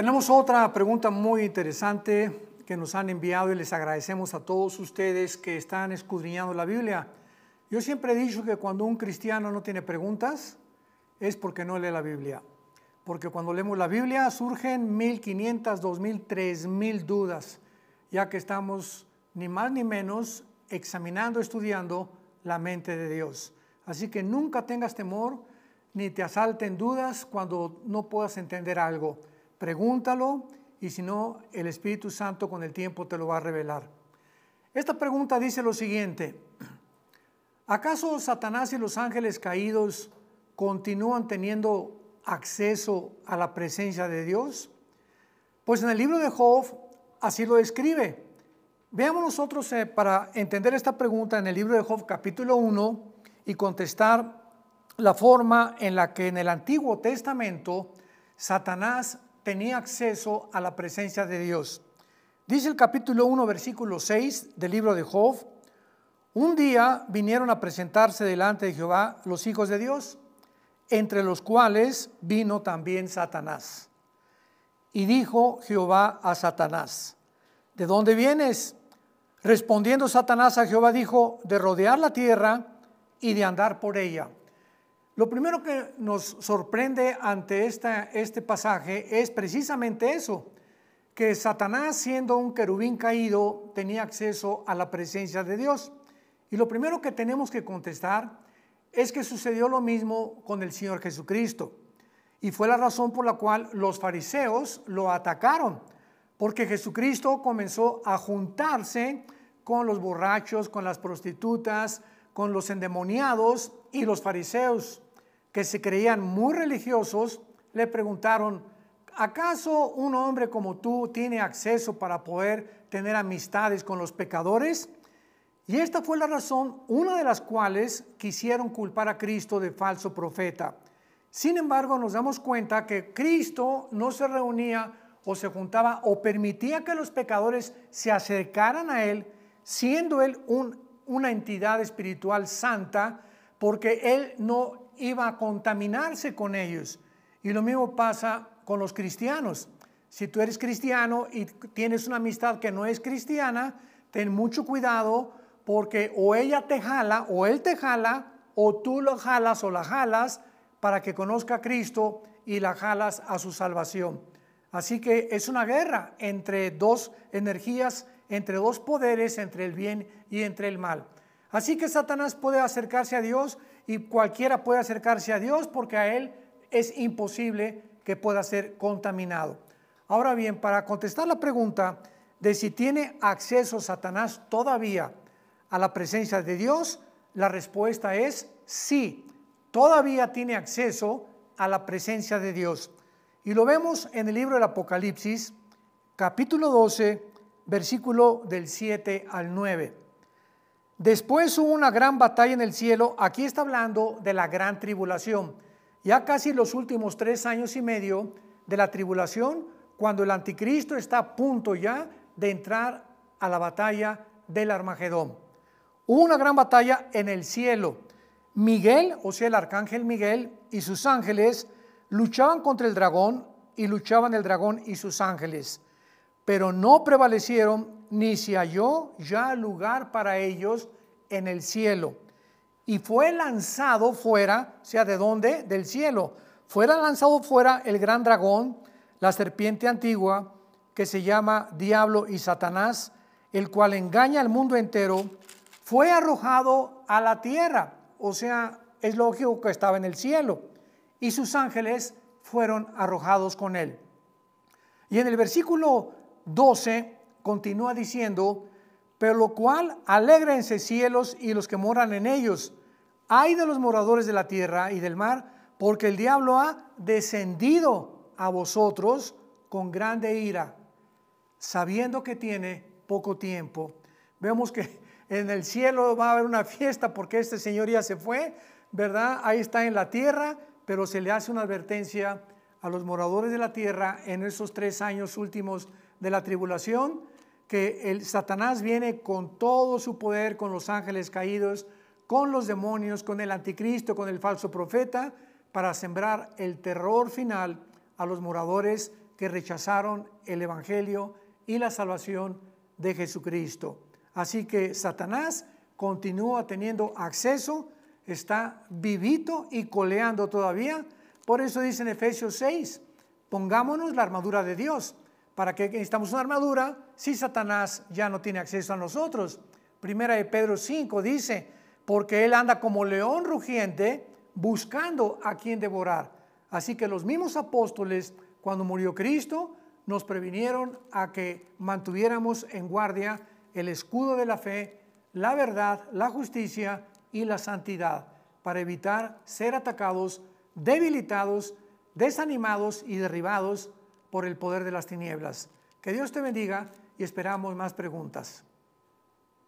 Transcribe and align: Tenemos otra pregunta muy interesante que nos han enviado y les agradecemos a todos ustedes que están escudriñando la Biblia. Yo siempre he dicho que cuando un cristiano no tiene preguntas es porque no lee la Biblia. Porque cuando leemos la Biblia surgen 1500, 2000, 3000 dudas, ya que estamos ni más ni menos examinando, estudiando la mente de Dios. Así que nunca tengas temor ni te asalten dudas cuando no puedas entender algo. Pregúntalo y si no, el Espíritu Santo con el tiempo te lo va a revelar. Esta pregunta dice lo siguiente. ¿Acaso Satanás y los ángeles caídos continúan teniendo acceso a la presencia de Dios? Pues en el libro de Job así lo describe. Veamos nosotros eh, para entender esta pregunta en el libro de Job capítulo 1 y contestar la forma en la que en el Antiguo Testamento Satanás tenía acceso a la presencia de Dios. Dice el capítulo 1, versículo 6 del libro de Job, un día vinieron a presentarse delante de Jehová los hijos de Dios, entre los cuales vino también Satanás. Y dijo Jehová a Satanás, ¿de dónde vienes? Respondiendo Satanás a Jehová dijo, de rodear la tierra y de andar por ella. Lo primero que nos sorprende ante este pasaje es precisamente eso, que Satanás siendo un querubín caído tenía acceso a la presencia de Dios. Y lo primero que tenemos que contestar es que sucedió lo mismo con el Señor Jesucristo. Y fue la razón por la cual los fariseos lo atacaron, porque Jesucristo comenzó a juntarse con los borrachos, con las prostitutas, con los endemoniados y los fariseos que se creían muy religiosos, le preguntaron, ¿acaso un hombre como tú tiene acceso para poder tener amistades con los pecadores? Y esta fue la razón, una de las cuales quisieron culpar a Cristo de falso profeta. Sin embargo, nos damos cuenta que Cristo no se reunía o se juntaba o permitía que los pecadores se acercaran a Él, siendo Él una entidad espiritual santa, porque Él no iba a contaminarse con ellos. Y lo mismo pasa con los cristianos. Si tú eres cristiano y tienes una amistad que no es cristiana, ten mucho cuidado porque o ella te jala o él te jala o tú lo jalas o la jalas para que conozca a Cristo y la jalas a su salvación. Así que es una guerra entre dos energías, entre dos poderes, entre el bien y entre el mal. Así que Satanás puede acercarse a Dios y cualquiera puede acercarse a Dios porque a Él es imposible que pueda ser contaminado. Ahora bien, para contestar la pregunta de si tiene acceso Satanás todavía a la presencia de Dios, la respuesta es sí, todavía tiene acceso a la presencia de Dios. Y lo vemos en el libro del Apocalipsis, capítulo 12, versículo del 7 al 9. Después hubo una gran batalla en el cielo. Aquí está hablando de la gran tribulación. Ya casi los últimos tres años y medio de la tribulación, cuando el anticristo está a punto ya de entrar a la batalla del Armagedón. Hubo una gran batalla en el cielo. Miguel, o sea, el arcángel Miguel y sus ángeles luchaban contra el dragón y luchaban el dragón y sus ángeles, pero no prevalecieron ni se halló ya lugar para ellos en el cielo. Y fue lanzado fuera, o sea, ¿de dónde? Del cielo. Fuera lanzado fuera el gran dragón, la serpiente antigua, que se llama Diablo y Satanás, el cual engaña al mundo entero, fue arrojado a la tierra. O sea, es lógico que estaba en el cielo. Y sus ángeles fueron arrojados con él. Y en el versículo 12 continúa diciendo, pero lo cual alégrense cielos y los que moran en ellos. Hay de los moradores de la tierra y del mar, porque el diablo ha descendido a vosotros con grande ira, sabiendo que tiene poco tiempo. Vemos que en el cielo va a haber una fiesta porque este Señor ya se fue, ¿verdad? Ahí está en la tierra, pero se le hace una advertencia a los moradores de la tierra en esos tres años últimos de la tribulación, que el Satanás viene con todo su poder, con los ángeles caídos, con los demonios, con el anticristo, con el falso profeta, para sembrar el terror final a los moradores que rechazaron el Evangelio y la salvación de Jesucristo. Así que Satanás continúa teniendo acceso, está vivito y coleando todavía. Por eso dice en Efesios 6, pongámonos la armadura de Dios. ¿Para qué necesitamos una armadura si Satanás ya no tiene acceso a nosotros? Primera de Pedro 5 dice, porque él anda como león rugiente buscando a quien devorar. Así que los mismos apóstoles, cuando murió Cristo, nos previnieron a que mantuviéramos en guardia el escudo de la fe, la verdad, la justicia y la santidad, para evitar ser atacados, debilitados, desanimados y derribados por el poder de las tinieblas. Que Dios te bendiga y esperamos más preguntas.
Tenemos 0.00 0.30
otra 0.30 0.72
pregunta 0.72 1.10
muy 1.10 1.42
interesante 1.42 2.48
que 2.64 2.74
nos 2.74 2.94
han 2.94 3.10
enviado 3.10 3.52
y 3.52 3.54
les 3.54 3.70
agradecemos 3.74 4.32
a 4.32 4.40
todos 4.40 4.78
ustedes 4.78 5.36
que 5.36 5.58
están 5.58 5.92
escudriñando 5.92 6.54
la 6.54 6.64
Biblia. 6.64 7.06
Yo 7.68 7.82
siempre 7.82 8.12
he 8.12 8.14
dicho 8.14 8.42
que 8.42 8.56
cuando 8.56 8.86
un 8.86 8.96
cristiano 8.96 9.52
no 9.52 9.62
tiene 9.62 9.82
preguntas 9.82 10.56
es 11.20 11.36
porque 11.36 11.66
no 11.66 11.78
lee 11.78 11.90
la 11.90 12.00
Biblia. 12.00 12.42
Porque 13.04 13.28
cuando 13.28 13.52
leemos 13.52 13.76
la 13.76 13.88
Biblia 13.88 14.30
surgen 14.30 14.96
1500, 14.96 15.82
2000, 15.82 16.22
3000 16.22 17.06
dudas, 17.06 17.60
ya 18.10 18.30
que 18.30 18.38
estamos 18.38 19.06
ni 19.34 19.50
más 19.50 19.70
ni 19.70 19.84
menos 19.84 20.44
examinando, 20.70 21.40
estudiando 21.40 22.08
la 22.44 22.58
mente 22.58 22.96
de 22.96 23.14
Dios. 23.14 23.52
Así 23.84 24.08
que 24.08 24.22
nunca 24.22 24.64
tengas 24.64 24.94
temor 24.94 25.44
ni 25.92 26.08
te 26.08 26.22
asalten 26.22 26.78
dudas 26.78 27.26
cuando 27.26 27.82
no 27.84 28.08
puedas 28.08 28.38
entender 28.38 28.78
algo. 28.78 29.18
Pregúntalo 29.60 30.46
y 30.80 30.88
si 30.88 31.02
no, 31.02 31.40
el 31.52 31.66
Espíritu 31.66 32.10
Santo 32.10 32.48
con 32.48 32.62
el 32.62 32.72
tiempo 32.72 33.06
te 33.06 33.18
lo 33.18 33.26
va 33.26 33.36
a 33.36 33.40
revelar. 33.40 33.86
Esta 34.72 34.94
pregunta 34.94 35.38
dice 35.38 35.62
lo 35.62 35.74
siguiente. 35.74 36.34
¿Acaso 37.66 38.18
Satanás 38.18 38.72
y 38.72 38.78
los 38.78 38.96
ángeles 38.96 39.38
caídos 39.38 40.08
continúan 40.56 41.28
teniendo 41.28 42.00
acceso 42.24 43.12
a 43.26 43.36
la 43.36 43.52
presencia 43.52 44.08
de 44.08 44.24
Dios? 44.24 44.70
Pues 45.66 45.82
en 45.82 45.90
el 45.90 45.98
libro 45.98 46.16
de 46.16 46.30
Job 46.30 46.64
así 47.20 47.44
lo 47.44 47.56
describe. 47.56 48.24
Veamos 48.92 49.22
nosotros 49.22 49.70
eh, 49.74 49.84
para 49.84 50.30
entender 50.32 50.72
esta 50.72 50.96
pregunta 50.96 51.38
en 51.38 51.46
el 51.46 51.54
libro 51.54 51.74
de 51.74 51.82
Job 51.82 52.06
capítulo 52.06 52.56
1 52.56 53.12
y 53.44 53.54
contestar 53.56 54.40
la 54.96 55.12
forma 55.12 55.76
en 55.80 55.96
la 55.96 56.14
que 56.14 56.28
en 56.28 56.38
el 56.38 56.48
Antiguo 56.48 56.98
Testamento 57.00 57.92
Satanás 58.36 59.18
tenía 59.42 59.76
acceso 59.76 60.50
a 60.52 60.60
la 60.60 60.76
presencia 60.76 61.26
de 61.26 61.38
Dios. 61.38 61.82
Dice 62.46 62.68
el 62.68 62.76
capítulo 62.76 63.26
1, 63.26 63.46
versículo 63.46 64.00
6 64.00 64.56
del 64.56 64.72
libro 64.72 64.94
de 64.94 65.02
Job, 65.02 65.36
un 66.34 66.54
día 66.54 67.04
vinieron 67.08 67.50
a 67.50 67.60
presentarse 67.60 68.24
delante 68.24 68.66
de 68.66 68.74
Jehová 68.74 69.16
los 69.24 69.46
hijos 69.46 69.68
de 69.68 69.78
Dios, 69.78 70.18
entre 70.88 71.22
los 71.22 71.42
cuales 71.42 72.10
vino 72.20 72.62
también 72.62 73.08
Satanás. 73.08 73.88
Y 74.92 75.06
dijo 75.06 75.60
Jehová 75.62 76.20
a 76.22 76.34
Satanás, 76.34 77.16
¿de 77.74 77.86
dónde 77.86 78.14
vienes? 78.14 78.74
Respondiendo 79.42 80.08
Satanás 80.08 80.58
a 80.58 80.66
Jehová 80.66 80.92
dijo, 80.92 81.40
de 81.44 81.58
rodear 81.58 81.98
la 81.98 82.12
tierra 82.12 82.66
y 83.20 83.34
de 83.34 83.44
andar 83.44 83.80
por 83.80 83.96
ella. 83.96 84.28
Lo 85.16 85.28
primero 85.28 85.62
que 85.62 85.92
nos 85.98 86.36
sorprende 86.40 87.16
ante 87.20 87.66
este 87.66 88.42
pasaje 88.42 89.20
es 89.20 89.30
precisamente 89.30 90.12
eso, 90.12 90.52
que 91.14 91.34
Satanás 91.34 91.96
siendo 91.96 92.36
un 92.36 92.54
querubín 92.54 92.96
caído 92.96 93.72
tenía 93.74 94.02
acceso 94.02 94.64
a 94.66 94.74
la 94.74 94.90
presencia 94.90 95.44
de 95.44 95.56
Dios. 95.56 95.92
Y 96.50 96.56
lo 96.56 96.68
primero 96.68 97.00
que 97.00 97.12
tenemos 97.12 97.50
que 97.50 97.64
contestar 97.64 98.40
es 98.92 99.12
que 99.12 99.24
sucedió 99.24 99.68
lo 99.68 99.80
mismo 99.80 100.42
con 100.44 100.62
el 100.62 100.72
Señor 100.72 101.00
Jesucristo. 101.00 101.72
Y 102.40 102.52
fue 102.52 102.68
la 102.68 102.76
razón 102.76 103.12
por 103.12 103.26
la 103.26 103.34
cual 103.34 103.68
los 103.72 103.98
fariseos 103.98 104.80
lo 104.86 105.10
atacaron, 105.10 105.82
porque 106.38 106.66
Jesucristo 106.66 107.42
comenzó 107.42 108.00
a 108.04 108.16
juntarse 108.16 109.26
con 109.64 109.86
los 109.86 110.00
borrachos, 110.00 110.68
con 110.68 110.84
las 110.84 110.98
prostitutas, 110.98 112.02
con 112.32 112.52
los 112.52 112.70
endemoniados 112.70 113.72
y 113.92 114.04
los 114.04 114.22
fariseos 114.22 115.02
que 115.52 115.64
se 115.64 115.80
creían 115.80 116.20
muy 116.20 116.54
religiosos, 116.54 117.40
le 117.72 117.86
preguntaron, 117.86 118.62
¿acaso 119.16 119.88
un 119.90 120.14
hombre 120.14 120.48
como 120.48 120.76
tú 120.76 121.08
tiene 121.08 121.40
acceso 121.40 121.98
para 121.98 122.22
poder 122.24 122.86
tener 122.88 123.16
amistades 123.16 123.84
con 123.84 123.98
los 123.98 124.12
pecadores? 124.12 124.88
Y 125.66 125.78
esta 125.78 126.02
fue 126.02 126.18
la 126.18 126.26
razón, 126.26 126.82
una 126.88 127.16
de 127.16 127.24
las 127.24 127.40
cuales 127.40 128.04
quisieron 128.18 128.70
culpar 128.70 129.08
a 129.08 129.18
Cristo 129.18 129.60
de 129.60 129.70
falso 129.70 130.12
profeta. 130.12 130.74
Sin 131.30 131.58
embargo, 131.58 131.96
nos 131.96 132.14
damos 132.14 132.40
cuenta 132.40 132.86
que 132.86 133.12
Cristo 133.12 133.88
no 133.92 134.10
se 134.10 134.26
reunía 134.26 134.92
o 135.24 135.36
se 135.36 135.48
juntaba 135.48 136.00
o 136.02 136.22
permitía 136.22 136.82
que 136.82 136.94
los 136.94 137.10
pecadores 137.12 137.72
se 137.90 138.10
acercaran 138.10 138.90
a 138.90 139.04
Él, 139.04 139.26
siendo 139.62 140.22
Él 140.22 140.40
una 141.06 141.30
entidad 141.30 141.80
espiritual 141.80 142.48
santa, 142.48 143.20
porque 143.60 144.14
Él 144.14 144.32
no 144.38 144.90
iba 144.96 145.28
a 145.28 145.36
contaminarse 145.36 146.34
con 146.34 146.54
ellos. 146.54 146.98
Y 147.42 147.52
lo 147.52 147.60
mismo 147.60 147.94
pasa 147.94 148.48
con 148.64 148.80
los 148.80 148.94
cristianos. 148.94 149.68
Si 150.08 150.28
tú 150.28 150.40
eres 150.40 150.56
cristiano 150.56 151.26
y 151.30 151.44
tienes 151.44 152.06
una 152.06 152.16
amistad 152.16 152.58
que 152.58 152.72
no 152.72 152.86
es 152.86 153.00
cristiana, 153.00 153.78
ten 154.10 154.32
mucho 154.32 154.64
cuidado 154.64 155.34
porque 155.64 156.10
o 156.16 156.34
ella 156.34 156.66
te 156.66 156.80
jala 156.80 157.26
o 157.28 157.46
él 157.46 157.60
te 157.60 157.76
jala 157.76 158.32
o 158.54 158.76
tú 158.76 159.02
lo 159.02 159.18
jalas 159.18 159.62
o 159.62 159.70
la 159.70 159.84
jalas 159.84 160.40
para 160.80 161.02
que 161.02 161.14
conozca 161.14 161.56
a 161.56 161.60
Cristo 161.60 162.22
y 162.46 162.60
la 162.60 162.74
jalas 162.74 163.22
a 163.26 163.38
su 163.38 163.52
salvación. 163.52 164.22
Así 164.72 165.02
que 165.02 165.28
es 165.32 165.48
una 165.48 165.66
guerra 165.66 166.14
entre 166.18 166.70
dos 166.70 167.12
energías, 167.30 168.06
entre 168.30 168.56
dos 168.56 168.80
poderes, 168.80 169.36
entre 169.36 169.66
el 169.66 169.74
bien 169.74 170.08
y 170.30 170.44
entre 170.44 170.68
el 170.68 170.78
mal. 170.78 171.06
Así 171.50 171.76
que 171.76 171.88
Satanás 171.88 172.34
puede 172.34 172.60
acercarse 172.60 173.16
a 173.16 173.20
Dios 173.20 173.58
y 173.86 173.98
cualquiera 173.98 174.62
puede 174.62 174.80
acercarse 174.80 175.32
a 175.32 175.40
Dios 175.40 175.66
porque 175.66 175.96
a 175.96 176.16
Él 176.16 176.32
es 176.70 176.96
imposible 176.96 177.82
que 178.04 178.16
pueda 178.16 178.42
ser 178.42 178.76
contaminado. 178.78 179.58
Ahora 180.06 180.34
bien, 180.34 180.60
para 180.60 180.84
contestar 180.84 181.26
la 181.26 181.40
pregunta 181.40 182.00
de 182.38 182.54
si 182.54 182.70
tiene 182.70 183.18
acceso 183.20 183.80
Satanás 183.80 184.42
todavía 184.48 185.12
a 185.68 185.78
la 185.78 185.92
presencia 185.92 186.42
de 186.42 186.56
Dios, 186.56 187.00
la 187.34 187.48
respuesta 187.48 188.14
es 188.14 188.48
sí, 188.64 189.28
todavía 189.70 190.32
tiene 190.32 190.56
acceso 190.56 191.26
a 191.56 191.68
la 191.68 191.84
presencia 191.86 192.38
de 192.38 192.52
Dios. 192.52 192.90
Y 193.44 193.54
lo 193.54 193.64
vemos 193.64 194.08
en 194.12 194.28
el 194.28 194.34
libro 194.34 194.54
del 194.54 194.64
Apocalipsis, 194.64 195.52
capítulo 196.16 196.70
12, 196.70 197.22
versículo 197.66 198.42
del 198.48 198.68
7 198.68 199.26
al 199.30 199.54
9. 199.54 199.96
Después 201.00 201.56
hubo 201.56 201.72
una 201.72 201.90
gran 201.90 202.18
batalla 202.18 202.52
en 202.52 202.60
el 202.60 202.74
cielo. 202.74 203.16
Aquí 203.18 203.46
está 203.46 203.62
hablando 203.62 204.18
de 204.20 204.34
la 204.34 204.48
gran 204.48 204.78
tribulación. 204.78 205.54
Ya 206.04 206.26
casi 206.26 206.52
los 206.52 206.74
últimos 206.74 207.16
tres 207.16 207.46
años 207.46 207.74
y 207.74 207.80
medio 207.80 208.34
de 208.66 208.76
la 208.76 208.90
tribulación, 208.90 209.64
cuando 209.96 210.24
el 210.24 210.30
anticristo 210.30 210.96
está 210.96 211.16
a 211.16 211.36
punto 211.36 211.74
ya 211.74 212.10
de 212.36 212.50
entrar 212.50 213.06
a 213.38 213.48
la 213.48 213.56
batalla 213.56 214.26
del 214.46 214.70
Armagedón. 214.70 215.38
Hubo 216.04 216.20
una 216.20 216.36
gran 216.36 216.54
batalla 216.54 217.08
en 217.14 217.30
el 217.30 217.44
cielo. 217.44 217.96
Miguel, 218.52 219.14
o 219.22 219.32
sea, 219.32 219.48
el 219.48 219.54
arcángel 219.54 220.04
Miguel 220.04 220.52
y 220.70 220.82
sus 220.82 221.06
ángeles 221.06 221.66
luchaban 222.10 222.60
contra 222.60 222.86
el 222.86 222.94
dragón 222.94 223.46
y 223.74 223.86
luchaban 223.86 224.34
el 224.34 224.42
dragón 224.42 224.82
y 224.84 224.96
sus 224.96 225.22
ángeles, 225.22 225.80
pero 226.50 226.72
no 226.72 227.04
prevalecieron 227.04 228.06
ni 228.10 228.36
se 228.36 228.56
halló 228.56 229.16
ya 229.18 229.54
lugar 229.54 230.10
para 230.10 230.38
ellos 230.38 230.88
en 231.28 231.46
el 231.46 231.62
cielo. 231.62 232.16
Y 232.86 232.98
fue 232.98 233.30
lanzado 233.30 234.12
fuera, 234.14 234.74
o 234.82 234.84
sea, 234.84 235.04
¿de 235.04 235.16
dónde? 235.16 235.62
Del 235.62 235.86
cielo. 235.86 236.34
Fuera 236.66 236.96
lanzado 236.96 237.40
fuera 237.40 237.82
el 237.84 238.00
gran 238.00 238.24
dragón, 238.24 238.78
la 239.20 239.30
serpiente 239.30 239.86
antigua, 239.86 240.52
que 240.92 241.06
se 241.06 241.22
llama 241.22 241.68
Diablo 241.76 242.26
y 242.26 242.40
Satanás, 242.40 243.12
el 243.52 243.70
cual 243.70 243.94
engaña 243.94 244.40
al 244.40 244.48
mundo 244.48 244.74
entero, 244.74 245.30
fue 245.84 246.10
arrojado 246.10 247.04
a 247.06 247.20
la 247.20 247.40
tierra. 247.40 247.92
O 248.18 248.34
sea, 248.34 248.80
es 249.00 249.14
lógico 249.14 249.60
que 249.60 249.70
estaba 249.70 249.98
en 249.98 250.04
el 250.04 250.16
cielo. 250.16 250.62
Y 251.20 251.30
sus 251.30 251.54
ángeles 251.54 252.14
fueron 252.42 252.88
arrojados 252.96 253.54
con 253.54 253.76
él. 253.76 254.00
Y 255.10 255.20
en 255.20 255.28
el 255.28 255.36
versículo 255.36 256.18
12 256.44 257.16
continúa 257.42 257.94
diciendo, 257.94 258.66
pero 259.18 259.34
lo 259.34 259.54
cual 259.54 259.98
alégrense 260.06 260.78
cielos 260.78 261.36
y 261.38 261.52
los 261.54 261.68
que 261.68 261.76
moran 261.76 262.12
en 262.12 262.26
ellos. 262.26 262.72
Hay 263.28 263.54
de 263.54 263.66
los 263.66 263.78
moradores 263.78 264.26
de 264.26 264.32
la 264.32 264.48
tierra 264.48 264.92
y 264.92 265.00
del 265.00 265.16
mar, 265.16 265.72
porque 265.78 266.08
el 266.08 266.16
diablo 266.16 266.58
ha 266.58 266.90
descendido 266.96 268.32
a 268.36 268.48
vosotros 268.48 269.34
con 269.68 269.90
grande 269.90 270.38
ira, 270.40 270.76
sabiendo 271.58 272.22
que 272.22 272.36
tiene 272.36 272.84
poco 273.06 273.36
tiempo. 273.36 273.94
Vemos 274.38 274.72
que 274.72 275.00
en 275.28 275.50
el 275.50 275.64
cielo 275.64 276.16
va 276.16 276.30
a 276.30 276.32
haber 276.32 276.44
una 276.44 276.64
fiesta 276.64 277.14
porque 277.14 277.38
este 277.38 277.58
Señor 277.58 277.88
ya 277.88 278.02
se 278.02 278.16
fue, 278.16 278.54
¿verdad? 278.90 279.40
Ahí 279.44 279.60
está 279.60 279.86
en 279.86 279.94
la 279.94 280.10
tierra, 280.10 280.58
pero 280.86 281.06
se 281.06 281.20
le 281.20 281.30
hace 281.30 281.52
una 281.52 281.62
advertencia 281.62 282.42
a 282.80 282.88
los 282.88 283.04
moradores 283.04 283.52
de 283.52 283.58
la 283.58 283.72
tierra 283.72 284.18
en 284.24 284.42
esos 284.42 284.72
tres 284.72 285.02
años 285.02 285.36
últimos 285.36 285.88
de 286.20 286.30
la 286.30 286.44
tribulación, 286.44 287.22
que 287.66 288.10
el 288.10 288.24
Satanás 288.24 288.82
viene 288.82 289.20
con 289.20 289.58
todo 289.58 289.98
su 289.98 290.18
poder, 290.18 290.56
con 290.56 290.72
los 290.72 290.88
ángeles 290.88 291.30
caídos, 291.30 291.86
con 292.26 292.52
los 292.52 292.66
demonios, 292.66 293.22
con 293.22 293.40
el 293.40 293.50
anticristo, 293.50 294.14
con 294.14 294.28
el 294.28 294.38
falso 294.38 294.70
profeta, 294.70 295.32
para 295.72 295.94
sembrar 295.94 296.50
el 296.58 296.78
terror 296.80 297.30
final 297.30 297.80
a 298.16 298.26
los 298.26 298.40
moradores 298.40 299.12
que 299.36 299.48
rechazaron 299.48 300.28
el 300.46 300.62
Evangelio 300.62 301.34
y 301.66 301.78
la 301.78 301.90
salvación 301.90 302.60
de 302.98 303.14
Jesucristo. 303.14 303.98
Así 304.34 304.64
que 304.64 304.94
Satanás 304.94 305.64
continúa 305.96 306.66
teniendo 306.66 307.12
acceso, 307.16 307.88
está 308.26 308.84
vivito 308.90 309.66
y 309.70 309.84
coleando 309.84 310.48
todavía. 310.48 311.04
Por 311.46 311.60
eso 311.60 311.80
dice 311.80 312.02
en 312.02 312.08
Efesios 312.08 312.56
6, 312.56 313.00
pongámonos 313.48 314.14
la 314.14 314.22
armadura 314.22 314.62
de 314.62 314.76
Dios. 314.76 315.14
¿Para 315.54 315.74
qué 315.74 315.88
necesitamos 315.88 316.32
una 316.32 316.40
armadura 316.40 316.98
si 317.16 317.34
Satanás 317.34 318.04
ya 318.10 318.28
no 318.28 318.40
tiene 318.40 318.58
acceso 318.58 318.92
a 318.92 318.96
nosotros? 318.96 319.60
Primera 320.00 320.34
de 320.34 320.44
Pedro 320.44 320.76
5 320.76 321.22
dice, 321.22 321.68
porque 322.04 322.44
él 322.44 322.54
anda 322.54 322.80
como 322.80 323.04
león 323.04 323.44
rugiente 323.44 324.26
buscando 324.54 325.38
a 325.42 325.56
quien 325.56 325.80
devorar. 325.80 326.32
Así 326.70 326.94
que 326.94 327.08
los 327.08 327.24
mismos 327.24 327.56
apóstoles, 327.56 328.32
cuando 328.60 328.84
murió 328.84 329.14
Cristo, 329.14 329.76
nos 330.06 330.24
previnieron 330.24 330.98
a 331.12 331.32
que 331.32 331.66
mantuviéramos 331.78 332.66
en 332.70 332.88
guardia 332.88 333.40
el 333.74 333.88
escudo 333.88 334.36
de 334.36 334.46
la 334.46 334.58
fe, 334.58 335.00
la 335.32 335.54
verdad, 335.54 336.02
la 336.12 336.30
justicia 336.30 337.06
y 337.32 337.44
la 337.44 337.58
santidad, 337.58 338.26
para 338.62 338.80
evitar 338.80 339.38
ser 339.44 339.74
atacados, 339.74 340.42
debilitados, 340.74 341.74
desanimados 342.14 343.04
y 343.06 343.16
derribados 343.16 343.90
por 344.30 344.44
el 344.46 344.56
poder 344.56 344.84
de 344.84 344.92
las 344.92 345.06
tinieblas. 345.06 345.68
Que 346.00 346.12
Dios 346.12 346.32
te 346.32 346.40
bendiga 346.40 346.90
y 347.18 347.24
esperamos 347.24 347.74
más 347.74 347.94
preguntas. 347.94 348.64